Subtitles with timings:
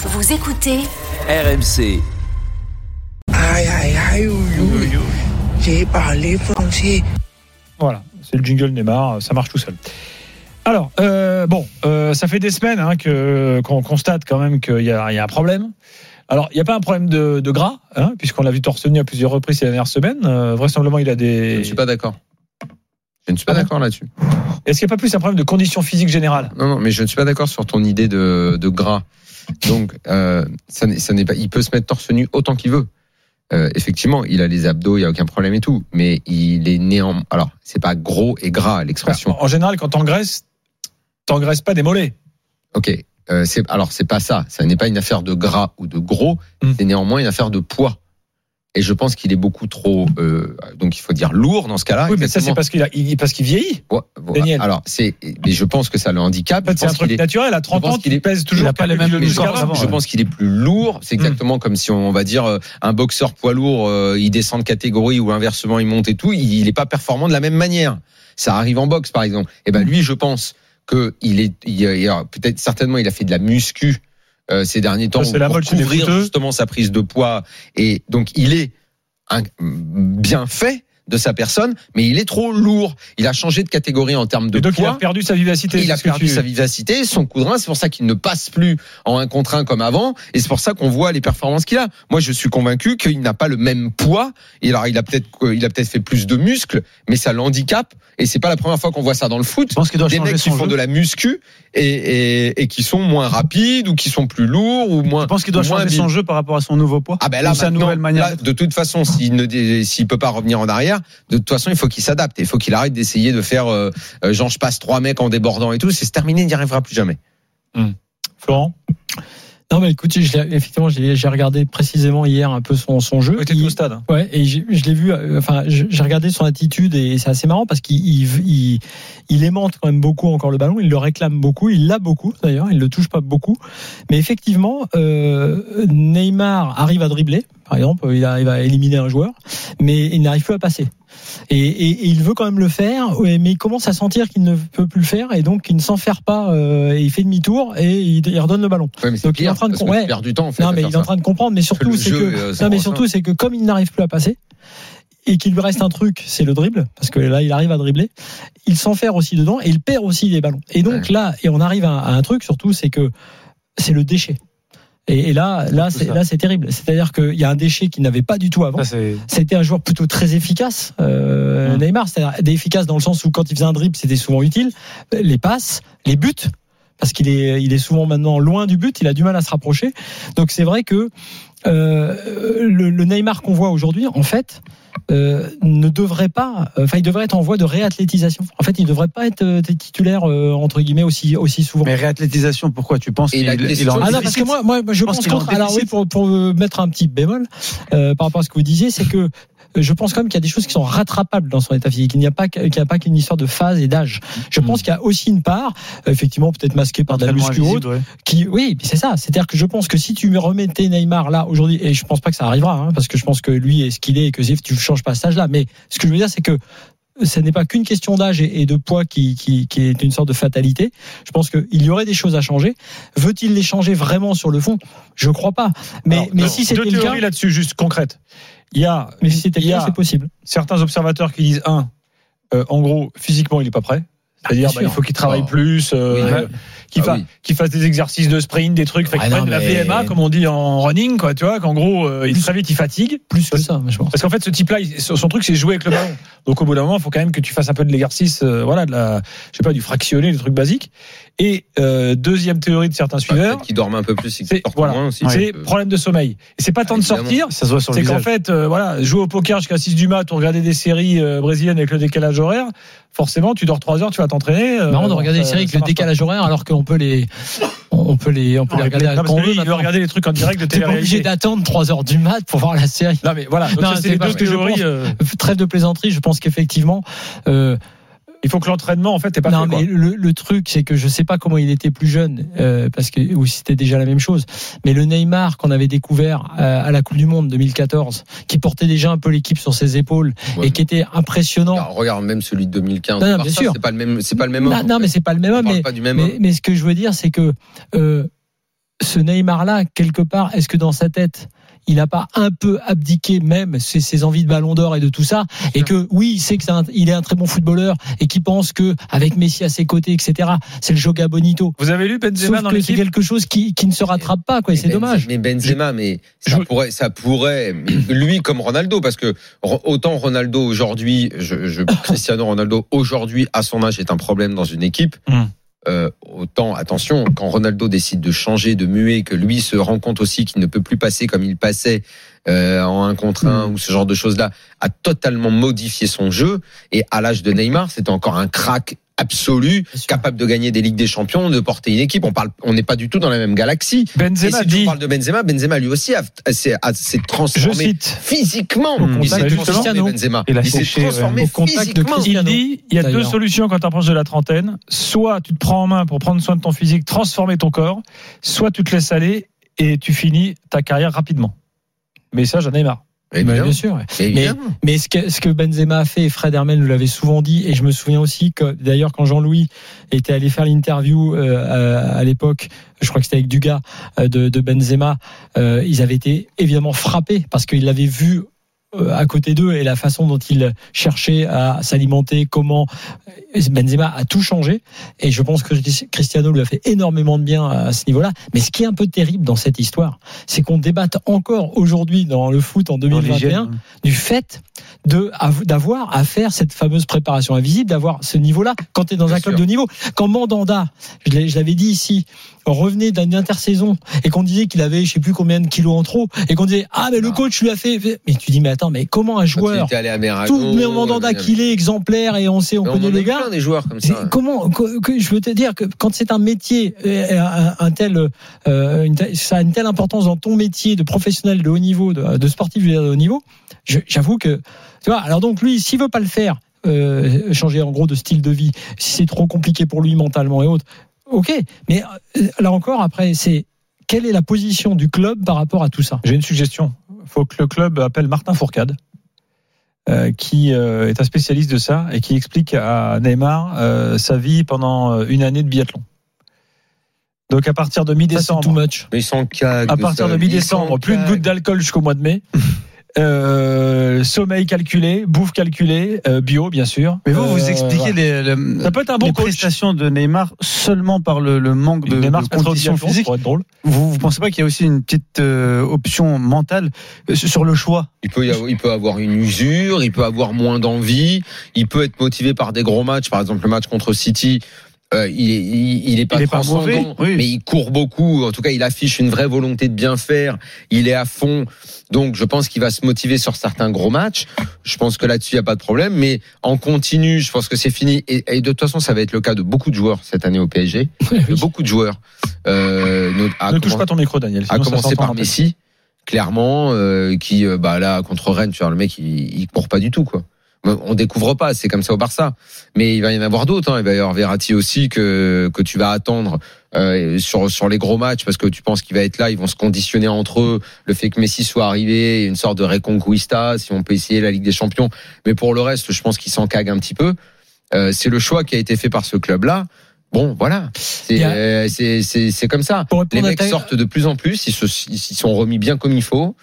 [0.00, 0.78] Vous écoutez
[1.28, 2.00] RMC.
[3.32, 4.98] Aïe, aïe, aïe, ouïe, ouïe.
[5.60, 7.02] J'ai parlé français.
[7.80, 9.74] Voilà, c'est le jingle Neymar, ça marche tout seul.
[10.64, 14.82] Alors, euh, bon, euh, ça fait des semaines hein, que qu'on constate quand même qu'il
[14.82, 15.72] y, a, il y a un problème.
[16.28, 18.86] Alors, il n'y a pas un problème de, de gras, hein, puisqu'on l'a vu torse
[18.86, 20.24] nu à plusieurs reprises ces dernières semaines.
[20.24, 21.54] Euh, vraisemblablement, il a des.
[21.54, 22.14] Je ne suis pas d'accord.
[23.28, 24.08] Je ne suis pas Ah d'accord là-dessus.
[24.64, 26.90] Est-ce qu'il n'y a pas plus un problème de condition physique générale Non, non, mais
[26.90, 29.02] je ne suis pas d'accord sur ton idée de, de gras.
[29.68, 31.34] Donc, euh, ça n'est ça n'est pas.
[31.34, 32.86] Il peut se mettre torse nu autant qu'il veut.
[33.52, 35.84] Euh, effectivement, il a les abdos, il y a aucun problème et tout.
[35.92, 37.22] Mais il est né en.
[37.30, 39.36] Alors, c'est pas gros et gras l'expression.
[39.42, 40.44] En général, quand t'engraisses,
[41.26, 42.14] t'engraisses pas des mollets.
[42.74, 42.90] Ok.
[43.30, 44.46] Euh, alors c'est pas ça.
[44.48, 46.38] Ça n'est pas une affaire de gras ou de gros.
[46.62, 46.72] Hmm.
[46.78, 47.98] C'est néanmoins une affaire de poids.
[48.78, 50.06] Et je pense qu'il est beaucoup trop.
[50.18, 52.06] euh, donc il faut dire lourd dans ce cas-là.
[52.10, 53.82] oui, mais ça, c'est parce qu'il a, il- parce qu'il vieillit.
[53.90, 54.40] Ouais, voilà.
[54.40, 54.60] Daniel.
[54.62, 55.14] Alors c'est.
[55.44, 56.64] Mais je pense que ça le handicape.
[56.66, 57.52] En fait, c'est un truc est- naturel.
[57.54, 59.56] À 30 pense ans, qu'il il est- pèse toujours il a pas muscles jusqu'à qu'avant,
[59.58, 59.74] avant.
[59.74, 61.00] Je pense qu'il est plus lourd.
[61.02, 64.30] C'est exactement comme si on, on va dire euh, un boxeur poids lourd, euh, il
[64.30, 66.32] descend de catégorie ou inversement il monte et tout.
[66.32, 67.98] Il n'est pas performant de la même manière.
[68.36, 69.50] Ça arrive en boxe par exemple.
[69.66, 70.54] Et ben lui, je pense
[70.86, 71.84] que il est, il,
[72.30, 73.98] peut-être certainement, il a fait de la muscu
[74.50, 77.42] euh, ces derniers temps Ça, la pour couvrir justement sa prise de poids.
[77.76, 78.72] Et donc il est
[79.30, 82.94] un- bien fait de sa personne, mais il est trop lourd.
[83.16, 84.90] Il a changé de catégorie en termes de Et donc, il poids.
[84.92, 85.82] a perdu sa vivacité.
[85.82, 87.58] Il a perdu tu- sa vivacité, son coup de rein.
[87.58, 90.14] C'est pour ça qu'il ne passe plus en un contre un comme avant.
[90.34, 91.88] Et c'est pour ça qu'on voit les performances qu'il a.
[92.10, 94.32] Moi, je suis convaincu qu'il n'a pas le même poids.
[94.62, 97.94] Et alors, il a peut-être, il a peut-être fait plus de muscles, mais ça l'handicape.
[98.18, 99.68] Et c'est pas la première fois qu'on voit ça dans le foot.
[99.70, 100.66] Je pense qu'il doit Des mecs qui font jeu.
[100.66, 101.40] de la muscu
[101.74, 101.82] et,
[102.48, 105.22] et, et qui sont moins rapides ou qui sont plus lourds ou moins.
[105.22, 107.16] Je pense qu'il doit changer son jeu par rapport à son nouveau poids.
[107.20, 110.30] ah ben là, sa nouvelle manière là, de toute façon, s'il ne s'il peut pas
[110.30, 110.97] revenir en arrière,
[111.30, 112.38] de toute façon, il faut qu'il s'adapte.
[112.38, 113.90] Il faut qu'il arrête d'essayer de faire euh,
[114.24, 115.90] euh, genre je passe trois mecs en débordant et tout.
[115.90, 117.18] C'est terminé, il n'y arrivera plus jamais.
[118.36, 118.74] Florent,
[119.70, 123.36] Non, mais écoute, je effectivement, j'ai regardé précisément hier un peu son, son jeu.
[123.54, 123.92] Il- au stade.
[123.92, 124.02] hein.
[124.08, 125.12] Ouais, et je l'ai vu.
[125.12, 128.78] euh, Enfin, j'ai regardé son attitude et c'est assez marrant parce qu'il il, il,
[129.28, 130.76] il aimante quand même beaucoup encore le ballon.
[130.80, 131.68] Il le réclame beaucoup.
[131.68, 132.68] Il l'a beaucoup d'ailleurs.
[132.70, 133.56] Il le touche pas beaucoup.
[134.10, 137.44] Mais effectivement, euh, Neymar arrive à dribbler.
[137.68, 139.32] Par exemple, il arrive à éliminer un joueur,
[139.82, 140.86] mais il n'arrive plus à passer.
[141.50, 144.42] Et, et- et il veut quand même le faire, mais il commence à sentir qu'il
[144.42, 146.52] ne peut plus le faire et donc il ne s'en fait pas.
[146.52, 148.88] euh, et il fait demi-tour et il, il redonne le ballon.
[149.02, 150.06] Ouais, mais Donc, il est en train de ouais.
[150.22, 150.62] du temps en fait.
[150.62, 151.52] Non, mais il est en train de comprendre.
[151.54, 154.08] Mais surtout, c'est que euh, non, mais surtout, c'est que comme il n'arrive plus à
[154.08, 154.36] passer
[155.26, 157.76] et qu'il lui reste un truc, c'est le dribble, parce que là, il arrive à
[157.76, 158.10] dribbler.
[158.66, 160.60] Il s'enferme aussi dedans et il perd aussi des ballons.
[160.72, 161.12] Et donc Ouais.
[161.12, 163.10] là, et on arrive à, à un truc surtout, c'est que
[163.76, 164.36] c'est le déchet.
[165.08, 166.70] Et, et là, là, C'est là, terrible.
[166.70, 168.84] C'est-à-dire qu'il y a un déchet qu'il n'avait pas du tout avant.
[168.84, 168.96] Ça.
[169.26, 171.80] C'était un joueur plutôt très efficace, euh, Hum.
[171.80, 172.08] Neymar.
[172.08, 174.70] C'est-à-dire efficace dans le sens où quand il faisait un dribble, c'était souvent utile.
[175.12, 176.32] Les passes, les buts,
[176.98, 179.40] parce qu'il est, il est souvent maintenant loin du but, il a du mal à
[179.40, 179.92] se rapprocher.
[180.36, 181.08] Donc c'est vrai que
[181.66, 182.14] euh,
[182.68, 184.62] le, le Neymar qu'on voit aujourd'hui, en fait,
[185.10, 188.44] euh, ne devrait pas, enfin, il devrait être en voie de réathlétisation.
[188.58, 191.84] En fait, il ne devrait pas être euh, titulaire euh, entre guillemets aussi aussi souvent.
[191.84, 195.26] Mais réathlétisation, pourquoi tu penses qu'il en Ah non, parce que moi, je pense pense
[195.26, 195.50] contre.
[195.50, 197.46] Alors oui, pour, pour mettre un petit bémol
[197.92, 199.30] euh, par rapport à ce que vous disiez, c'est que
[199.76, 201.90] je pense quand même qu'il y a des choses qui sont rattrapables dans son état
[201.90, 202.14] physique.
[202.14, 204.20] Il n'y a pas qu'il n'y a pas qu'une histoire de phase et d'âge.
[204.50, 205.72] Je pense qu'il y a aussi une part,
[206.06, 208.00] effectivement peut-être masquée par de la muscu ouais.
[208.24, 209.14] qui, oui, c'est ça.
[209.16, 212.20] C'est-à-dire que je pense que si tu me remettais Neymar là aujourd'hui, et je pense
[212.20, 214.26] pas que ça arrivera, hein, parce que je pense que lui est ce qu'il est
[214.26, 215.48] et que tu ne changes pas cet âge-là.
[215.48, 216.58] Mais ce que je veux dire, c'est que
[217.22, 220.28] ce n'est pas qu'une question d'âge et de poids qui, qui, qui est une sorte
[220.28, 220.92] de fatalité.
[221.26, 222.74] Je pense qu'il y aurait des choses à changer.
[223.16, 224.78] Veut-il les changer vraiment sur le fond?
[225.14, 225.72] Je crois pas.
[226.04, 228.20] Mais, Alors, mais non, si c'était le cas, théories là-dessus, juste concrètes.
[228.72, 230.28] Il y a, mais si c'était le cas, c'est possible.
[230.44, 231.90] certains observateurs qui disent un,
[232.54, 234.04] euh, en gros, physiquement, il n'est pas prêt.
[234.46, 235.46] C'est-à-dire, bien bah, il faut qu'il travaille Oh.
[235.46, 236.56] plus, euh, Oui.
[236.90, 237.18] Qu'il Ah fa-
[237.48, 237.54] oui.
[237.54, 240.28] fasse des exercices de sprint, des trucs, fait Ah non, la mais- VMA, comme on
[240.28, 241.34] dit en running, quoi.
[241.34, 243.18] Tu vois, qu'en gros, euh, il très vite, il fatigue.
[243.28, 244.10] Plus que ça, je pense.
[244.10, 246.16] Parce qu'en fait, ce type-là, son truc, c'est jouer avec le ballon.
[246.46, 247.92] Donc, au bout d'un moment, il faut quand même que tu fasses un peu de
[247.92, 249.20] l'exercice, euh, voilà, de la,
[249.52, 250.90] je sais pas, du fractionné, des trucs basiques.
[251.40, 254.92] Et euh, deuxième théorie de certains suiveurs, Peut-être qu'ils dorment un peu plus c'est voilà,
[254.92, 255.24] moins aussi.
[255.28, 256.36] c'est problème de sommeil.
[256.58, 258.66] Et c'est pas tant de sortir, Ça se voit sur le c'est qu'en fait, euh,
[258.66, 261.92] voilà, jouer au poker jusqu'à 6 du mat ou regarder des séries euh, brésiliennes avec
[261.92, 262.64] le décalage horaire,
[263.12, 264.80] forcément, tu dors 3 heures, tu vas t'entraîner.
[264.80, 265.86] euh, marrant de bon, regarder ça- séries avec le pas.
[265.86, 267.26] décalage horaire alors qu'on peut les
[267.92, 269.64] on peut les on peut Non, les regarder non, à parce on lui, veut il
[269.64, 272.18] veut regarder les trucs en direct de T'es pas obligé télé d'attendre 3 heures du
[272.18, 273.18] mat pour voir la série.
[273.24, 274.82] Non mais voilà, Non, c'est les deux ce que je théories.
[275.20, 275.36] pense.
[275.38, 277.04] Trêve de plaisanterie, je pense qu'effectivement
[277.46, 277.76] euh,
[278.44, 279.80] il faut que l'entraînement en fait est pas non, fait, quoi.
[279.80, 282.88] mais le, le truc, c'est que je sais pas comment il était plus jeune, euh,
[282.94, 284.44] parce que ou si c'était déjà la même chose.
[284.84, 288.86] Mais le Neymar qu'on avait découvert euh, à la Coupe du Monde 2014, qui portait
[288.86, 290.68] déjà un peu l'équipe sur ses épaules Ouais.
[290.68, 291.72] et qui était impressionnant.
[291.74, 293.20] regarde, regarde même celui de 2015.
[293.22, 293.72] Non, bien sûr.
[293.74, 294.72] C'est pas le même, c'est pas le même homme.
[294.72, 295.64] non, non, mais c'est pas le même On homme.
[295.64, 296.30] parle Mais, pas du même mais, homme.
[296.40, 297.52] mais ce que je veux dire, c'est que
[297.94, 298.24] euh,
[299.02, 301.48] ce Neymar-là, quelque part, est-ce que dans sa tête,
[301.86, 305.08] il n'a pas un peu abdiqué même ses, ses envies de Ballon d'Or et de
[305.08, 305.44] tout ça,
[305.74, 308.26] et que oui, il sait que c'est un- il est un très bon footballeur et
[308.26, 310.48] qu'il pense que avec Messi à ses côtés, etc.
[310.80, 311.72] C'est le Joga Bonito.
[311.78, 314.40] Vous avez lu Benzema Sauf dans que c'est quelque chose qui, qui ne se rattrape
[314.46, 314.74] pas, quoi.
[314.76, 315.26] C'est dommage.
[315.28, 320.16] Mais Benzema, mais ça Je- pourrait, ça pourrait, mais lui comme Ronaldo, parce que autant
[320.18, 324.82] Ronaldo aujourd'hui, je, je- Cristiano Ronaldo aujourd'hui à son âge est un problème dans une
[324.82, 325.16] équipe.
[325.28, 325.44] Hmm.
[325.86, 330.20] Euh, autant attention quand Ronaldo décide de changer, de muer, que lui se rend compte
[330.20, 332.02] aussi qu'il ne peut plus passer comme il passait
[332.48, 336.60] euh, en un contre un ou ce genre de choses-là, a totalement modifié son jeu.
[336.90, 340.94] Et à l'âge de Neymar, c'était encore un crack absolu, capable de gagner des ligues
[340.96, 342.24] des champions, de porter une équipe.
[342.24, 344.06] On parle, on n'est pas du tout dans la même galaxie.
[344.14, 347.22] Et Benzema si parles de Benzema, Benzema lui aussi a- a- s'est a- s'est je
[347.26, 348.96] transformé cite, physiquement.
[348.96, 350.12] Au il contact s'est transformé.
[350.12, 350.44] Benzema.
[350.48, 352.14] Il s'est transformé Au contact de physiquement.
[352.14, 352.50] Cristiano.
[352.50, 354.78] il dit, il y a deux solutions quand tu approches de la trentaine.
[354.88, 358.00] Soit tu te prends en main pour prendre soin de ton physique, transformer ton corps,
[358.40, 359.48] soit tu te laisses aller
[359.78, 361.54] et tu finis ta carrière rapidement.
[362.32, 363.02] Message à Neymar.
[363.02, 363.94] Mais Bah, bien, sûr.
[363.94, 364.32] ouais.
[364.32, 364.48] mais
[364.82, 367.66] Mais, ce que, ce que Benzema a fait, et Fred Hermel nous l'avait souvent dit,
[367.66, 369.68] et je me souviens aussi que d'ailleurs quand Jean-Louis
[370.12, 372.68] était allé faire l'interview euh, à, à l'époque,
[373.00, 373.80] je crois que c'était avec Dugas
[374.18, 375.18] euh, de, de Benzema,
[375.58, 378.44] euh, ils avaient été évidemment frappés parce qu'ils l'avaient vu
[378.96, 382.86] à côté d'eux et la façon dont il cherchait à s'alimenter, comment
[383.54, 384.82] euh, Benzema a tout changé
[385.20, 385.74] et je pense que
[386.10, 388.32] Cristiano lui a fait énormément de bien à ce niveau-là.
[388.54, 392.24] Mais ce qui est un peu terrible dans cette histoire, c'est qu'on débatte encore aujourd'hui
[392.24, 393.80] dans le foot en Dans 2021 l'hygiène.
[394.04, 394.62] du fait
[395.06, 395.30] de
[395.64, 399.36] d'avoir à faire cette fameuse préparation invisible, d'avoir ce niveau-là quand tu es dans Bien
[399.36, 399.64] un club sûr.
[399.64, 399.86] de niveau.
[400.14, 400.86] Quand Mandanda,
[401.26, 402.24] je l'avais dit ici,
[402.64, 406.02] revenait d'une intersaison et qu'on disait qu'il avait je sais plus combien de kilos en
[406.02, 408.68] trop et qu'on disait ah mais le coach lui a fait mais tu dis mais
[408.78, 412.48] attends mais comment un joueur allé à tout le Mandanda euh, qu'il est exemplaire et
[412.48, 414.26] on sait on mais connaît en le gars plein des joueurs comme ça.
[414.30, 417.90] Comment que, que- je veux te dire que quand c'est un métier, euh, un, un
[417.90, 418.28] tel,
[418.68, 422.12] euh, une ça a une telle importance dans ton métier de professionnel de haut niveau,
[422.12, 423.42] de, de sportif de haut niveau.
[423.84, 424.60] J'avoue que
[425.02, 425.20] tu vois.
[425.20, 428.50] Alors donc lui, s'il veut pas le faire, euh, changer en gros de style de
[428.50, 430.84] vie, si c'est trop compliqué pour lui mentalement et autres,
[431.30, 431.52] ok.
[431.88, 432.02] Mais
[432.36, 433.64] euh, là encore, après, c'est
[434.06, 436.20] quelle est la position du club par rapport à tout ça?
[436.24, 436.92] J'ai une suggestion.
[437.28, 438.96] Il faut que le club appelle Martin Fourcade,
[440.08, 444.38] euh, qui euh, est un spécialiste de ça et qui explique à Neymar euh, sa
[444.38, 446.02] vie pendant une année de biathlon.
[447.50, 449.08] Donc à partir de Ça, c'est too mi-décembre, much.
[449.12, 452.22] Mais ils s'en caguent à partir de mi-décembre, plus de gouttes d'alcool jusqu'au mois de
[452.22, 452.40] mai.
[453.16, 457.18] Euh, sommeil calculé, bouffe calculée, euh, bio bien sûr.
[457.26, 458.42] Mais vous, vous Euh, expliquez voilà.
[458.42, 459.44] les, le- Ça peut être un bon les coach.
[459.46, 463.24] prestations de Neymar seulement par le, le manque de, Neymar de conditions physiques.
[463.24, 463.62] pourrait être drôle.
[463.84, 466.90] Vous, vous pensez pas qu'il y a aussi une petite euh, option mentale
[467.30, 468.08] euh, sur le choix?
[468.22, 471.42] Il peut, y avoir, il peut avoir une usure, il peut avoir moins d'envie,
[471.74, 474.60] il peut être motivé par des gros matchs, par exemple le match contre City.
[475.14, 477.36] Euh, il, est, il, il est pas Il est pas transcendant, mauvais, oui.
[477.36, 478.44] mais il court beaucoup.
[478.44, 480.58] En tout cas, il affiche une vraie volonté de bien faire.
[480.90, 481.64] Il est à fond.
[482.10, 484.46] Donc, je pense qu'il va se motiver sur certains gros matchs.
[484.82, 486.14] Je pense que là-dessus, il n'y a pas de problème.
[486.14, 488.22] Mais en continu, je pense que c'est fini.
[488.28, 490.44] Et, et de toute façon, ça va être le cas de beaucoup de joueurs cette
[490.44, 491.08] année au PSG.
[491.48, 492.20] De beaucoup de joueurs.
[492.66, 493.32] Euh,
[493.72, 494.64] Ne touche pas ton micro, Daniel.
[494.68, 495.34] à commencer par.
[495.34, 495.76] Messi,
[496.26, 499.88] clairement, euh, qui euh, bah là contre Rennes, tu vois, le mec il, il court
[499.88, 500.42] pas du tout quoi.
[500.84, 502.54] On découvre pas, c'est comme ça au Barça.
[502.96, 503.92] Mais il va y en avoir d'autres.
[503.92, 503.98] Hein.
[503.98, 506.58] Il va y avoir Verratti aussi que que tu vas attendre
[506.94, 509.50] euh, sur sur les gros matchs parce que tu penses qu'il va être là.
[509.50, 510.80] Ils vont se conditionner entre eux.
[511.04, 514.50] Le fait que Messi soit arrivé, une sorte de reconquista, si on peut essayer la
[514.50, 515.10] Ligue des Champions.
[515.46, 517.34] Mais pour le reste, je pense qu'il s'en cague un petit peu.
[517.94, 519.86] Euh, c'est le choix qui a été fait par ce club-là.
[520.30, 523.06] Bon, voilà, c'est euh, c'est comme ça.
[523.32, 526.22] Les mecs sortent de plus en plus, ils se ils sont remis bien comme il
[526.22, 526.54] faut.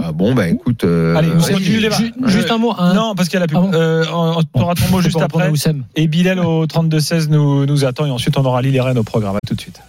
[0.00, 1.52] Euh, bon, bah écoute, euh, Allez, on vas-y.
[1.52, 2.28] continue les Ju- débats.
[2.28, 2.72] Juste un mot.
[2.78, 3.58] un- Non, parce qu'il y a la pub.
[3.58, 5.50] Ah bon Euh, on on aura ton mot juste après.
[5.50, 5.84] Oussem.
[5.96, 9.02] Et Bilal au 32-16 nous, nous attend et ensuite on aura Lille et Rennes au
[9.02, 9.36] programme.
[9.36, 9.80] À tout de suite.